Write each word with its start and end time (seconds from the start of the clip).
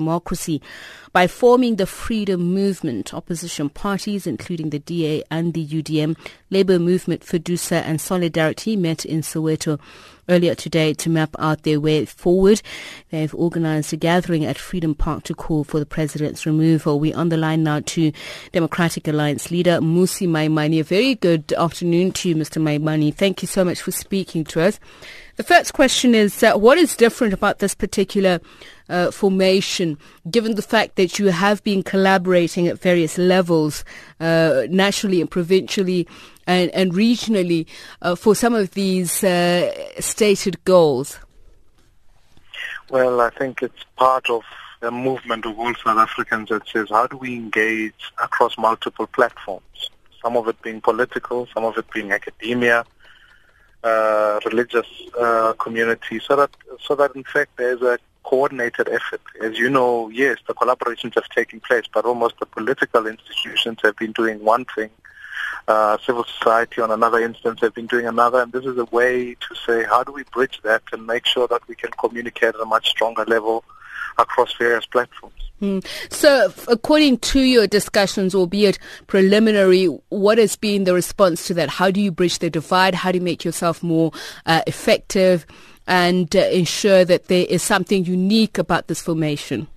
democracy 0.00 0.62
by 1.12 1.26
forming 1.26 1.76
the 1.76 1.86
Freedom 1.86 2.40
Movement. 2.40 3.12
Opposition 3.12 3.68
parties, 3.68 4.26
including 4.26 4.70
the 4.70 4.78
DA 4.78 5.22
and 5.30 5.52
the 5.52 5.66
UDM, 5.66 6.16
Labour 6.48 6.78
Movement, 6.78 7.20
FEDUSA 7.22 7.82
and 7.84 8.00
Solidarity 8.00 8.76
met 8.76 9.04
in 9.04 9.20
Soweto 9.20 9.78
earlier 10.30 10.54
today 10.54 10.94
to 10.94 11.10
map 11.10 11.36
out 11.38 11.64
their 11.64 11.80
way 11.80 12.04
forward. 12.06 12.62
They've 13.10 13.34
organized 13.34 13.92
a 13.92 13.96
gathering 13.96 14.44
at 14.46 14.56
Freedom 14.56 14.94
Park 14.94 15.24
to 15.24 15.34
call 15.34 15.64
for 15.64 15.78
the 15.78 15.86
president's 15.86 16.46
removal. 16.46 17.00
We're 17.00 17.16
on 17.16 17.28
the 17.28 17.36
line 17.36 17.64
now 17.64 17.80
to 17.80 18.12
Democratic 18.52 19.08
Alliance 19.08 19.50
leader 19.50 19.80
Mmusi 19.80 20.28
Maimane. 20.28 20.80
A 20.80 20.84
very 20.84 21.16
good 21.16 21.52
afternoon 21.52 22.12
to 22.12 22.28
you, 22.28 22.36
Mr. 22.36 22.62
Maimane. 22.62 23.14
Thank 23.14 23.42
you 23.42 23.48
so 23.48 23.64
much 23.64 23.82
for 23.82 23.90
speaking 23.90 24.44
to 24.44 24.62
us. 24.62 24.78
The 25.36 25.44
first 25.44 25.72
question 25.72 26.14
is, 26.14 26.42
uh, 26.42 26.54
what 26.54 26.76
is 26.76 26.94
different 26.94 27.32
about 27.32 27.60
this 27.60 27.74
particular 27.74 28.40
uh, 28.90 29.10
formation, 29.10 29.96
given 30.30 30.54
the 30.54 30.62
fact 30.62 30.96
that 30.96 31.18
you 31.18 31.28
have 31.28 31.64
been 31.64 31.82
collaborating 31.82 32.68
at 32.68 32.78
various 32.78 33.16
levels, 33.16 33.84
uh, 34.20 34.64
nationally 34.68 35.20
and 35.20 35.30
provincially 35.30 36.06
and, 36.46 36.70
and 36.70 36.92
regionally, 36.92 37.66
uh, 38.02 38.14
for 38.14 38.34
some 38.34 38.54
of 38.54 38.72
these 38.72 39.22
uh, 39.24 39.72
stated 40.00 40.62
goals? 40.64 41.18
Well, 42.90 43.20
I 43.20 43.30
think 43.30 43.62
it's 43.62 43.84
part 43.96 44.28
of 44.28 44.42
a 44.82 44.90
movement 44.90 45.46
of 45.46 45.58
all 45.58 45.74
South 45.74 45.98
Africans 45.98 46.48
that 46.48 46.66
says, 46.66 46.88
how 46.90 47.06
do 47.06 47.16
we 47.16 47.36
engage 47.36 48.12
across 48.22 48.56
multiple 48.58 49.06
platforms? 49.06 49.90
Some 50.22 50.36
of 50.36 50.48
it 50.48 50.60
being 50.62 50.80
political, 50.80 51.46
some 51.54 51.64
of 51.64 51.76
it 51.78 51.86
being 51.92 52.12
academia, 52.12 52.84
uh, 53.82 54.40
religious 54.44 54.86
uh, 55.18 55.54
community, 55.54 56.20
so 56.20 56.36
that 56.36 56.50
so 56.80 56.94
that 56.94 57.14
in 57.16 57.24
fact 57.24 57.56
there's 57.56 57.80
a 57.80 57.98
coordinated 58.24 58.88
effort. 58.88 59.20
As 59.40 59.58
you 59.58 59.70
know, 59.70 60.08
yes, 60.10 60.36
the 60.46 60.54
collaborations 60.54 61.14
have 61.14 61.28
taken 61.30 61.60
place, 61.60 61.84
but 61.92 62.04
almost 62.04 62.38
the 62.38 62.46
political 62.46 63.06
institutions 63.06 63.78
have 63.82 63.96
been 63.96 64.12
doing 64.12 64.42
one 64.44 64.66
thing. 64.74 64.90
Uh, 65.70 65.96
civil 66.04 66.24
society 66.24 66.80
on 66.80 66.90
another 66.90 67.20
instance 67.20 67.60
have 67.60 67.72
been 67.72 67.86
doing 67.86 68.04
another, 68.04 68.42
and 68.42 68.50
this 68.50 68.64
is 68.64 68.76
a 68.76 68.86
way 68.86 69.36
to 69.36 69.54
say 69.64 69.84
how 69.84 70.02
do 70.02 70.10
we 70.10 70.24
bridge 70.24 70.58
that 70.64 70.82
and 70.92 71.06
make 71.06 71.24
sure 71.24 71.46
that 71.46 71.62
we 71.68 71.76
can 71.76 71.92
communicate 71.92 72.56
at 72.56 72.60
a 72.60 72.64
much 72.64 72.88
stronger 72.88 73.24
level 73.26 73.62
across 74.18 74.52
various 74.58 74.84
platforms. 74.86 75.52
Mm. 75.62 75.86
So, 76.10 76.52
according 76.66 77.18
to 77.18 77.40
your 77.40 77.68
discussions, 77.68 78.34
albeit 78.34 78.80
preliminary, 79.06 79.84
what 80.08 80.38
has 80.38 80.56
been 80.56 80.82
the 80.82 80.92
response 80.92 81.46
to 81.46 81.54
that? 81.54 81.68
How 81.68 81.92
do 81.92 82.00
you 82.00 82.10
bridge 82.10 82.40
the 82.40 82.50
divide? 82.50 82.96
How 82.96 83.12
do 83.12 83.18
you 83.18 83.24
make 83.24 83.44
yourself 83.44 83.80
more 83.80 84.10
uh, 84.46 84.62
effective 84.66 85.46
and 85.86 86.34
uh, 86.34 86.40
ensure 86.46 87.04
that 87.04 87.26
there 87.26 87.46
is 87.48 87.62
something 87.62 88.04
unique 88.04 88.58
about 88.58 88.88
this 88.88 89.00
formation? 89.00 89.68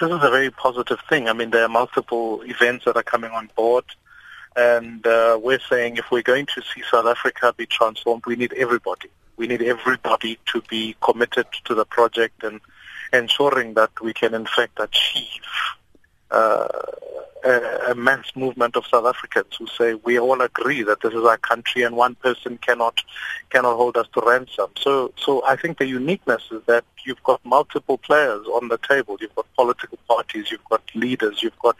This 0.00 0.08
is 0.10 0.16
a 0.16 0.30
very 0.30 0.50
positive 0.50 0.98
thing. 1.08 1.28
I 1.28 1.32
mean, 1.32 1.50
there 1.50 1.62
are 1.62 1.68
multiple 1.68 2.42
events 2.42 2.86
that 2.86 2.96
are 2.96 3.04
coming 3.04 3.30
on 3.30 3.48
board. 3.54 3.84
And 4.56 5.06
uh, 5.06 5.38
we're 5.42 5.60
saying 5.60 5.96
if 5.96 6.10
we're 6.10 6.22
going 6.22 6.46
to 6.46 6.62
see 6.62 6.82
South 6.90 7.06
Africa 7.06 7.52
be 7.56 7.66
transformed, 7.66 8.24
we 8.26 8.36
need 8.36 8.52
everybody. 8.52 9.08
We 9.36 9.46
need 9.46 9.62
everybody 9.62 10.38
to 10.52 10.62
be 10.62 10.94
committed 11.00 11.46
to 11.64 11.74
the 11.74 11.84
project 11.84 12.44
and 12.44 12.60
ensuring 13.12 13.74
that 13.74 13.90
we 14.00 14.12
can 14.12 14.34
in 14.34 14.46
fact 14.46 14.78
achieve 14.78 15.42
uh, 16.30 16.68
a, 17.44 17.94
mass 17.94 18.24
movement 18.34 18.76
of 18.76 18.86
South 18.86 19.04
Africans 19.04 19.54
who 19.58 19.66
say 19.66 19.94
we 19.94 20.18
all 20.18 20.40
agree 20.40 20.82
that 20.82 21.00
this 21.02 21.12
is 21.12 21.24
our 21.24 21.36
country 21.36 21.82
and 21.82 21.94
one 21.94 22.14
person 22.16 22.58
cannot 22.58 23.00
cannot 23.50 23.76
hold 23.76 23.96
us 23.96 24.06
to 24.14 24.22
ransom. 24.26 24.70
So 24.78 25.12
so 25.16 25.44
I 25.44 25.56
think 25.56 25.78
the 25.78 25.86
uniqueness 25.86 26.42
is 26.50 26.62
that 26.66 26.84
you've 27.04 27.22
got 27.22 27.44
multiple 27.44 27.98
players 27.98 28.46
on 28.46 28.68
the 28.68 28.78
table. 28.78 29.18
You've 29.20 29.34
got 29.34 29.46
political 29.54 29.98
parties, 30.08 30.50
you've 30.50 30.64
got 30.70 30.82
leaders, 30.94 31.42
you've 31.42 31.58
got 31.58 31.76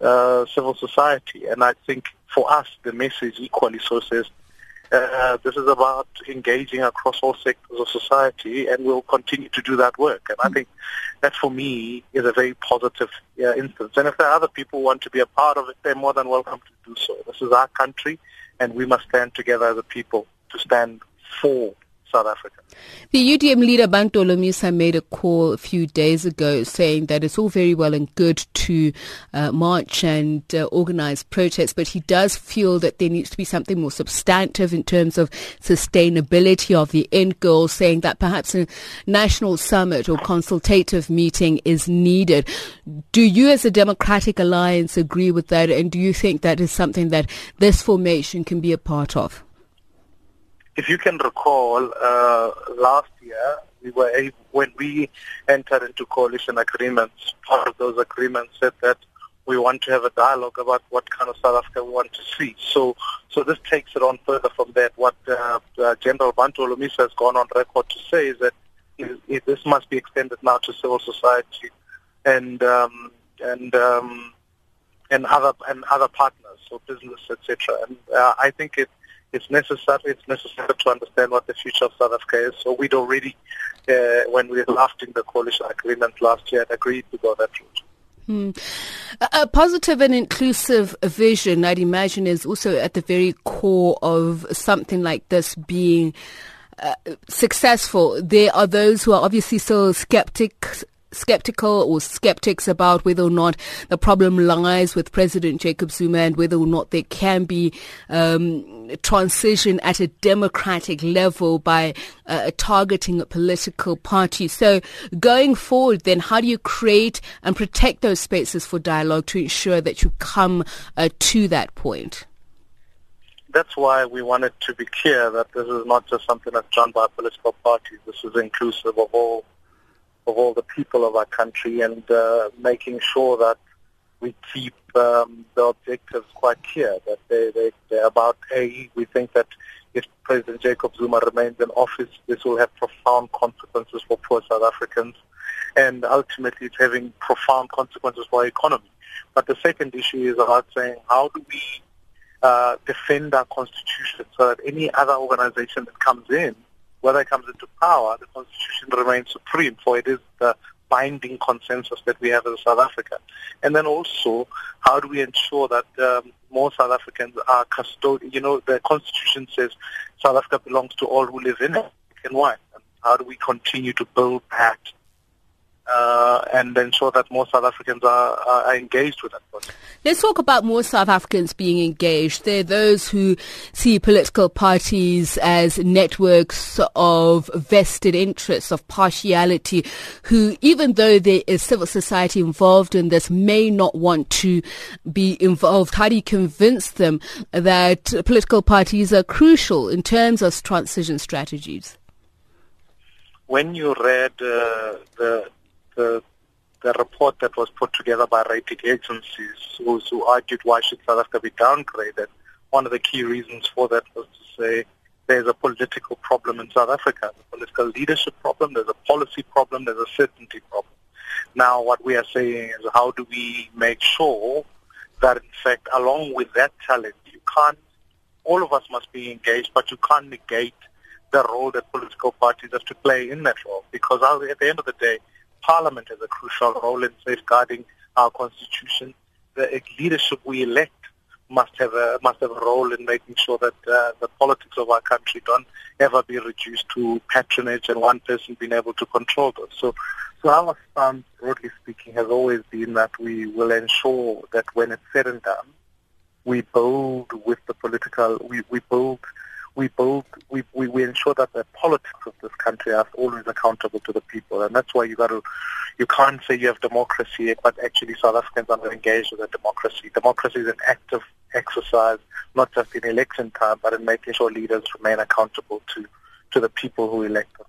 uh, 0.00 0.46
civil 0.46 0.74
society, 0.74 1.46
and 1.46 1.62
I 1.62 1.74
think 1.86 2.06
for 2.34 2.50
us 2.50 2.66
the 2.82 2.92
message 2.92 3.34
equally 3.38 3.80
so 3.80 4.00
says 4.00 4.26
uh, 4.92 5.36
this 5.44 5.56
is 5.56 5.68
about 5.68 6.08
engaging 6.28 6.82
across 6.82 7.20
all 7.22 7.34
sectors 7.34 7.78
of 7.78 7.88
society, 7.88 8.66
and 8.66 8.84
we'll 8.84 9.02
continue 9.02 9.48
to 9.50 9.62
do 9.62 9.76
that 9.76 9.96
work. 9.98 10.26
And 10.28 10.38
I 10.42 10.48
hmm. 10.48 10.54
think 10.54 10.68
that, 11.20 11.34
for 11.36 11.50
me, 11.50 12.02
is 12.12 12.24
a 12.24 12.32
very 12.32 12.54
positive 12.54 13.10
uh, 13.40 13.54
instance. 13.54 13.96
And 13.96 14.08
if 14.08 14.16
there 14.16 14.26
are 14.26 14.34
other 14.34 14.48
people 14.48 14.80
who 14.80 14.86
want 14.86 15.02
to 15.02 15.10
be 15.10 15.20
a 15.20 15.26
part 15.26 15.56
of 15.56 15.68
it, 15.68 15.76
they're 15.82 15.94
more 15.94 16.12
than 16.12 16.28
welcome 16.28 16.60
to 16.60 16.94
do 16.94 17.00
so. 17.00 17.16
This 17.26 17.40
is 17.40 17.52
our 17.52 17.68
country, 17.68 18.18
and 18.58 18.74
we 18.74 18.84
must 18.84 19.04
stand 19.08 19.34
together 19.34 19.66
as 19.66 19.78
a 19.78 19.82
people 19.84 20.26
to 20.50 20.58
stand 20.58 21.02
for 21.40 21.72
South 22.12 22.26
Africa. 22.26 22.60
The 23.10 23.36
UDM 23.36 23.60
leader 23.60 23.86
Bantu 23.86 24.24
Holomisa 24.24 24.74
made 24.74 24.94
a 24.94 25.00
call 25.00 25.52
a 25.52 25.58
few 25.58 25.86
days 25.86 26.24
ago 26.24 26.62
saying 26.62 27.06
that 27.06 27.24
it's 27.24 27.38
all 27.38 27.48
very 27.48 27.74
well 27.74 27.94
and 27.94 28.14
good 28.14 28.44
to 28.54 28.92
uh, 29.32 29.52
march 29.52 30.04
and 30.04 30.42
uh, 30.54 30.64
organize 30.66 31.22
protests, 31.22 31.72
but 31.72 31.88
he 31.88 32.00
does 32.00 32.36
feel 32.36 32.78
that 32.78 32.98
there 32.98 33.08
needs 33.08 33.30
to 33.30 33.36
be 33.36 33.44
something 33.44 33.80
more 33.80 33.90
substantive 33.90 34.72
in 34.72 34.84
terms 34.84 35.18
of 35.18 35.30
sustainability 35.60 36.74
of 36.74 36.92
the 36.92 37.08
end 37.12 37.38
goal, 37.40 37.68
saying 37.68 38.00
that 38.00 38.18
perhaps 38.18 38.54
a 38.54 38.66
national 39.06 39.56
summit 39.56 40.08
or 40.08 40.18
consultative 40.18 41.10
meeting 41.10 41.60
is 41.64 41.88
needed. 41.88 42.48
Do 43.12 43.22
you 43.22 43.48
as 43.48 43.64
a 43.64 43.70
Democratic 43.70 44.38
Alliance 44.38 44.96
agree 44.96 45.30
with 45.30 45.48
that 45.48 45.70
and 45.70 45.90
do 45.90 45.98
you 45.98 46.14
think 46.14 46.42
that 46.42 46.60
is 46.60 46.70
something 46.70 47.08
that 47.08 47.28
this 47.58 47.82
formation 47.82 48.44
can 48.44 48.60
be 48.60 48.72
a 48.72 48.78
part 48.78 49.16
of? 49.16 49.42
If 50.76 50.88
you 50.88 50.98
can 50.98 51.18
recall, 51.18 51.92
uh, 52.00 52.50
last 52.76 53.10
year 53.20 53.56
we 53.82 53.90
were 53.90 54.10
able, 54.10 54.38
when 54.52 54.72
we 54.76 55.10
entered 55.48 55.82
into 55.82 56.06
coalition 56.06 56.58
agreements, 56.58 57.34
part 57.46 57.66
of 57.68 57.76
those 57.78 57.98
agreements 57.98 58.54
said 58.60 58.72
that 58.82 58.98
we 59.46 59.58
want 59.58 59.82
to 59.82 59.90
have 59.90 60.04
a 60.04 60.10
dialogue 60.10 60.58
about 60.58 60.82
what 60.90 61.08
kind 61.10 61.28
of 61.28 61.36
South 61.42 61.64
Africa 61.64 61.82
we 61.84 61.90
want 61.90 62.12
to 62.12 62.20
see. 62.38 62.54
So, 62.58 62.96
so 63.30 63.42
this 63.42 63.58
takes 63.68 63.96
it 63.96 64.02
on 64.02 64.18
further 64.24 64.50
from 64.54 64.72
that. 64.72 64.92
What 64.96 65.16
uh, 65.26 65.58
uh, 65.78 65.96
General 65.96 66.32
Bantu 66.32 66.62
Holomisa 66.62 66.98
has 66.98 67.12
gone 67.16 67.36
on 67.36 67.46
record 67.54 67.88
to 67.88 67.98
say 68.10 68.28
is 68.28 68.38
that 68.38 68.52
this 69.46 69.64
must 69.66 69.88
be 69.88 69.96
extended 69.96 70.38
now 70.42 70.58
to 70.58 70.72
civil 70.74 70.98
society 70.98 71.70
and 72.24 72.62
um, 72.62 73.10
and 73.42 73.74
um, 73.74 74.34
and 75.10 75.26
other 75.26 75.52
and 75.68 75.84
other 75.90 76.08
partners, 76.08 76.58
so 76.68 76.80
business, 76.86 77.20
etc. 77.30 77.76
And 77.88 77.96
uh, 78.14 78.34
I 78.38 78.50
think 78.50 78.76
it 78.78 78.90
it's 79.32 79.50
necessary. 79.50 80.00
It's 80.06 80.26
necessary 80.28 80.68
to 80.78 80.90
understand 80.90 81.30
what 81.30 81.46
the 81.46 81.54
future 81.54 81.84
of 81.86 81.92
South 81.98 82.12
Africa 82.12 82.48
is. 82.48 82.54
So 82.62 82.72
we'd 82.74 82.94
already, 82.94 83.36
uh, 83.88 84.22
when 84.28 84.48
we 84.48 84.64
drafting 84.64 85.12
the 85.14 85.22
coalition 85.22 85.66
agreement 85.70 86.20
last 86.20 86.50
year, 86.52 86.66
agreed 86.70 87.04
to 87.12 87.18
go 87.18 87.34
that 87.38 87.50
route. 87.60 87.82
Hmm. 88.26 88.50
A 89.32 89.46
positive 89.46 90.00
and 90.00 90.14
inclusive 90.14 90.94
vision, 91.02 91.64
I'd 91.64 91.78
imagine, 91.78 92.26
is 92.26 92.46
also 92.46 92.76
at 92.76 92.94
the 92.94 93.00
very 93.00 93.34
core 93.44 93.98
of 94.02 94.46
something 94.52 95.02
like 95.02 95.28
this 95.30 95.54
being 95.54 96.14
uh, 96.78 96.94
successful. 97.28 98.22
There 98.22 98.54
are 98.54 98.66
those 98.66 99.02
who 99.02 99.12
are 99.12 99.22
obviously 99.22 99.58
still 99.58 99.92
skeptics 99.92 100.84
skeptical 101.12 101.82
or 101.82 102.00
skeptics 102.00 102.68
about 102.68 103.04
whether 103.04 103.22
or 103.22 103.30
not 103.30 103.56
the 103.88 103.98
problem 103.98 104.38
lies 104.38 104.94
with 104.94 105.12
President 105.12 105.60
Jacob 105.60 105.90
Zuma 105.90 106.18
and 106.18 106.36
whether 106.36 106.56
or 106.56 106.66
not 106.66 106.90
there 106.90 107.02
can 107.04 107.44
be 107.44 107.72
um, 108.08 108.90
transition 109.02 109.80
at 109.80 110.00
a 110.00 110.06
democratic 110.06 111.02
level 111.02 111.58
by 111.58 111.94
uh, 112.26 112.50
targeting 112.56 113.20
a 113.20 113.26
political 113.26 113.96
party. 113.96 114.48
So 114.48 114.80
going 115.18 115.54
forward, 115.54 116.02
then, 116.02 116.20
how 116.20 116.40
do 116.40 116.46
you 116.46 116.58
create 116.58 117.20
and 117.42 117.56
protect 117.56 118.02
those 118.02 118.20
spaces 118.20 118.66
for 118.66 118.78
dialogue 118.78 119.26
to 119.26 119.40
ensure 119.40 119.80
that 119.80 120.02
you 120.02 120.12
come 120.18 120.64
uh, 120.96 121.08
to 121.18 121.48
that 121.48 121.74
point? 121.74 122.26
That's 123.52 123.76
why 123.76 124.06
we 124.06 124.22
wanted 124.22 124.52
to 124.60 124.74
be 124.74 124.84
clear 124.84 125.28
that 125.30 125.50
this 125.52 125.66
is 125.66 125.84
not 125.84 126.06
just 126.06 126.24
something 126.24 126.52
that's 126.52 126.72
done 126.72 126.92
by 126.92 127.06
political 127.16 127.52
parties. 127.64 127.98
This 128.06 128.22
is 128.22 128.36
inclusive 128.36 128.96
of 128.96 129.08
all 129.12 129.44
of 130.30 130.36
all 130.36 130.54
the 130.54 130.62
people 130.62 131.06
of 131.06 131.16
our 131.16 131.26
country 131.26 131.80
and 131.80 132.08
uh, 132.10 132.50
making 132.58 133.00
sure 133.00 133.36
that 133.38 133.58
we 134.20 134.34
keep 134.52 134.74
um, 134.94 135.44
the 135.54 135.64
objectives 135.64 136.26
quite 136.34 136.62
clear, 136.62 136.98
that 137.06 137.18
they, 137.28 137.50
they, 137.54 137.70
they're 137.88 138.06
about 138.06 138.36
A, 138.54 138.90
we 138.94 139.04
think 139.06 139.32
that 139.32 139.46
if 139.94 140.04
President 140.24 140.60
Jacob 140.60 140.94
Zuma 140.96 141.20
remains 141.24 141.56
in 141.58 141.70
office, 141.70 142.10
this 142.26 142.44
will 142.44 142.58
have 142.58 142.74
profound 142.76 143.32
consequences 143.32 144.02
for 144.06 144.18
poor 144.18 144.42
South 144.48 144.62
Africans, 144.62 145.14
and 145.76 146.04
ultimately 146.04 146.66
it's 146.66 146.76
having 146.78 147.12
profound 147.18 147.70
consequences 147.70 148.26
for 148.30 148.40
our 148.40 148.46
economy. 148.46 148.90
But 149.34 149.46
the 149.46 149.56
second 149.62 149.94
issue 149.94 150.30
is 150.32 150.34
about 150.34 150.66
saying 150.76 150.96
how 151.08 151.30
do 151.34 151.44
we 151.50 151.62
uh, 152.42 152.76
defend 152.86 153.34
our 153.34 153.46
constitution 153.46 154.26
so 154.36 154.48
that 154.48 154.60
any 154.64 154.92
other 154.94 155.14
organization 155.14 155.84
that 155.84 155.98
comes 155.98 156.28
in 156.30 156.54
whether 157.00 157.20
it 157.20 157.28
comes 157.28 157.46
into 157.48 157.66
power, 157.80 158.16
the 158.18 158.26
Constitution 158.26 158.88
remains 158.96 159.30
supreme, 159.30 159.76
for 159.82 159.98
it 159.98 160.06
is 160.06 160.18
the 160.38 160.54
binding 160.88 161.38
consensus 161.38 162.00
that 162.04 162.20
we 162.20 162.28
have 162.28 162.44
in 162.46 162.56
South 162.58 162.78
Africa. 162.78 163.18
And 163.62 163.74
then 163.74 163.86
also, 163.86 164.46
how 164.80 165.00
do 165.00 165.08
we 165.08 165.22
ensure 165.22 165.68
that 165.68 165.86
um, 165.98 166.32
more 166.50 166.72
South 166.72 166.90
Africans 166.90 167.34
are 167.48 167.64
custodian? 167.66 168.32
You 168.32 168.40
know, 168.40 168.60
the 168.66 168.80
Constitution 168.80 169.46
says 169.54 169.70
South 170.18 170.36
Africa 170.36 170.58
belongs 170.58 170.94
to 170.96 171.06
all 171.06 171.26
who 171.26 171.40
live 171.40 171.60
in 171.60 171.76
it. 171.76 171.86
And 172.24 172.34
why? 172.34 172.56
And 172.74 172.82
how 173.02 173.16
do 173.16 173.24
we 173.24 173.36
continue 173.36 173.92
to 173.94 174.04
build 174.14 174.42
that 174.50 174.78
uh, 175.92 176.42
and 176.52 176.76
ensure 176.76 177.10
that 177.10 177.30
more 177.30 177.46
South 177.48 177.64
Africans 177.64 178.02
are, 178.04 178.38
are, 178.38 178.76
engaged 178.76 179.22
with 179.22 179.32
that 179.32 179.42
process. 179.50 179.74
Let's 180.04 180.22
talk 180.22 180.38
about 180.38 180.64
more 180.64 180.82
South 180.82 181.08
Africans 181.08 181.52
being 181.52 181.84
engaged. 181.84 182.44
There 182.44 182.60
are 182.60 182.64
those 182.64 183.08
who 183.08 183.36
see 183.72 183.98
political 183.98 184.48
parties 184.48 185.36
as 185.38 185.78
networks 185.78 186.78
of 186.94 187.50
vested 187.54 188.14
interests, 188.14 188.70
of 188.70 188.86
partiality, 188.88 189.84
who, 190.24 190.56
even 190.60 190.94
though 190.94 191.18
there 191.18 191.42
is 191.46 191.62
civil 191.62 191.86
society 191.86 192.40
involved 192.40 192.94
in 192.94 193.08
this, 193.08 193.30
may 193.30 193.70
not 193.70 193.94
want 193.94 194.30
to 194.30 194.62
be 195.12 195.36
involved. 195.42 195.94
How 195.94 196.08
do 196.08 196.14
you 196.14 196.22
convince 196.22 196.92
them 196.92 197.20
that 197.50 198.04
political 198.24 198.62
parties 198.62 199.12
are 199.12 199.24
crucial 199.24 199.88
in 199.88 200.02
terms 200.02 200.42
of 200.42 200.62
transition 200.62 201.18
strategies? 201.18 201.98
When 203.46 203.74
you 203.74 203.96
read 203.98 204.32
uh, 204.40 204.94
the 205.18 205.50
the 205.96 206.22
the 206.82 206.92
report 206.98 207.38
that 207.40 207.56
was 207.56 207.68
put 207.70 207.92
together 207.92 208.26
by 208.26 208.42
rating 208.48 208.78
agencies 208.84 209.76
who, 209.76 210.00
who 210.10 210.24
argued 210.24 210.60
why 210.64 210.80
should 210.80 210.98
South 211.06 211.20
Africa 211.20 211.40
be 211.40 211.50
downgraded. 211.50 212.26
One 212.70 212.86
of 212.86 212.92
the 212.92 212.98
key 212.98 213.22
reasons 213.22 213.66
for 213.66 213.86
that 213.88 214.04
was 214.14 214.26
to 214.26 214.62
say 214.62 214.84
there's 215.26 215.46
a 215.46 215.54
political 215.54 216.16
problem 216.16 216.58
in 216.58 216.70
South 216.70 216.88
Africa, 216.88 217.32
a 217.38 217.56
political 217.56 217.88
leadership 217.88 218.34
problem, 218.40 218.72
there's 218.72 218.88
a 218.88 218.94
policy 219.06 219.42
problem, 219.42 219.84
there's 219.84 219.98
a 219.98 220.06
certainty 220.16 220.60
problem. 220.70 220.94
Now 221.54 221.82
what 221.82 222.04
we 222.04 222.16
are 222.16 222.24
saying 222.32 222.70
is 222.70 222.86
how 222.94 223.10
do 223.12 223.26
we 223.30 223.70
make 223.74 224.00
sure 224.00 224.64
that 225.20 225.36
in 225.36 225.50
fact 225.62 225.88
along 225.94 226.34
with 226.34 226.52
that 226.54 226.72
challenge 226.86 227.14
you 227.30 227.40
can't, 227.54 227.78
all 228.44 228.62
of 228.62 228.72
us 228.72 228.84
must 228.90 229.12
be 229.12 229.30
engaged, 229.30 229.70
but 229.74 229.90
you 229.90 229.98
can't 229.98 230.30
negate 230.30 230.74
the 231.30 231.44
role 231.44 231.70
that 231.72 231.92
political 231.92 232.32
parties 232.32 232.70
have 232.72 232.84
to 232.86 232.94
play 232.94 233.30
in 233.30 233.42
that 233.44 233.56
role 233.64 233.84
because 233.90 234.20
at 234.50 234.58
the 234.58 234.68
end 234.68 234.78
of 234.78 234.84
the 234.84 234.94
day, 234.98 235.18
Parliament 235.62 236.08
has 236.08 236.18
a 236.22 236.28
crucial 236.28 236.72
role 236.82 237.04
in 237.04 237.10
safeguarding 237.26 237.84
our 238.16 238.30
constitution. 238.30 239.14
The 239.54 239.80
leadership 239.98 240.40
we 240.44 240.62
elect 240.62 240.92
must 241.48 241.72
have 241.78 241.92
a 241.92 242.18
must 242.22 242.40
have 242.40 242.50
a 242.50 242.60
role 242.60 242.92
in 242.92 243.04
making 243.04 243.34
sure 243.36 243.58
that 243.58 243.74
uh, 243.88 244.12
the 244.20 244.28
politics 244.38 244.76
of 244.78 244.88
our 244.88 245.00
country 245.00 245.42
don't 245.44 245.66
ever 245.98 246.22
be 246.22 246.38
reduced 246.38 246.88
to 246.90 247.20
patronage 247.28 247.88
and 247.88 248.00
one 248.00 248.20
person 248.20 248.56
being 248.58 248.72
able 248.72 248.94
to 248.94 249.06
control 249.06 249.52
those. 249.56 249.68
So, 249.76 249.94
so 250.42 250.48
our 250.48 250.76
stance, 250.92 251.24
broadly 251.38 251.70
speaking, 251.82 252.14
has 252.14 252.28
always 252.28 252.62
been 252.70 252.94
that 252.94 253.10
we 253.18 253.46
will 253.46 253.72
ensure 253.72 254.42
that 254.52 254.64
when 254.74 254.92
it's 254.92 255.02
said 255.12 255.26
and 255.26 255.42
done, 255.42 255.66
we 256.44 256.62
build 256.62 257.32
with 257.44 257.58
the 257.66 257.74
political, 257.74 258.38
we, 258.48 258.62
we 258.70 258.80
build 258.88 259.20
we 259.74 259.88
build, 259.88 260.24
we, 260.50 260.62
we, 260.72 260.88
we 260.88 261.04
ensure 261.04 261.34
that 261.34 261.52
the 261.52 261.64
politics 261.72 262.20
of 262.26 262.34
this 262.42 262.52
country 262.58 262.92
are 262.92 263.06
always 263.14 263.46
accountable 263.46 264.00
to 264.00 264.12
the 264.12 264.20
people. 264.22 264.62
And 264.62 264.74
that's 264.74 264.94
why 264.94 265.04
you 265.04 265.16
got 265.16 265.28
to, 265.28 265.42
you 265.98 266.06
can't 266.06 266.40
say 266.44 266.56
you 266.56 266.66
have 266.66 266.80
democracy, 266.80 267.54
but 267.62 267.82
actually 267.82 268.14
South 268.14 268.36
Africans 268.36 268.68
are 268.68 268.78
not 268.78 268.92
engaged 268.92 269.32
with 269.32 269.40
a 269.40 269.56
democracy. 269.56 270.10
Democracy 270.12 270.60
is 270.60 270.66
an 270.66 270.76
active 270.86 271.22
exercise, 271.54 272.18
not 272.54 272.72
just 272.72 272.94
in 272.94 273.04
election 273.04 273.50
time, 273.52 273.76
but 273.82 273.92
in 273.92 274.04
making 274.04 274.34
sure 274.34 274.50
leaders 274.50 274.84
remain 274.98 275.18
accountable 275.18 275.82
to, 275.94 276.06
to 276.52 276.60
the 276.60 276.68
people 276.68 277.10
who 277.10 277.22
elect 277.22 277.56
them. 277.58 277.66